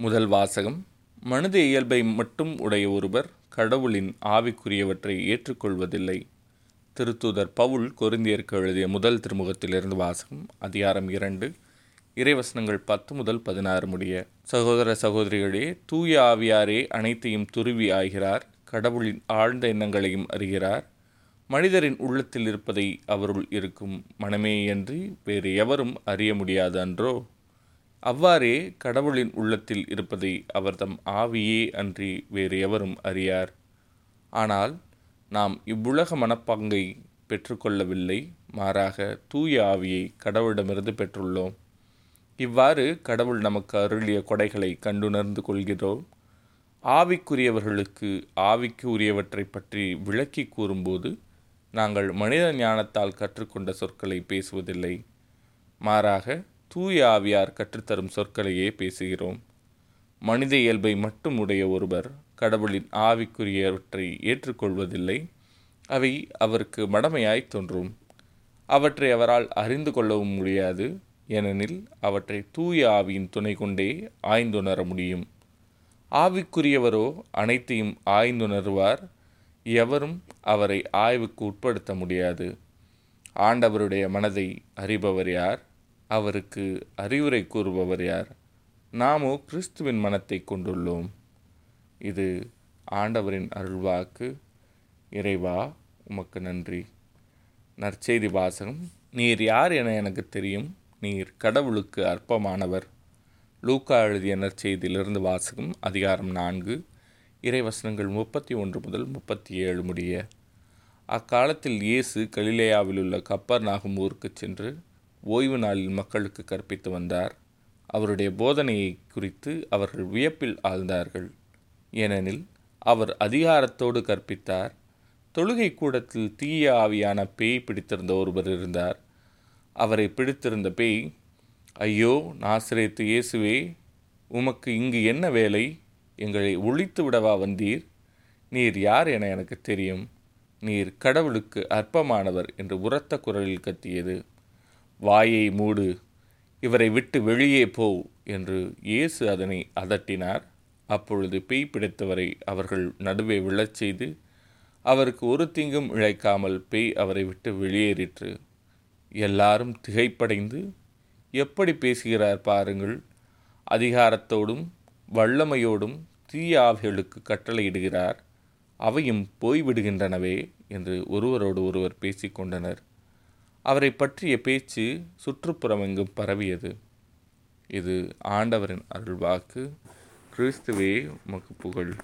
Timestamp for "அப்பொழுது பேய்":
150.88-151.70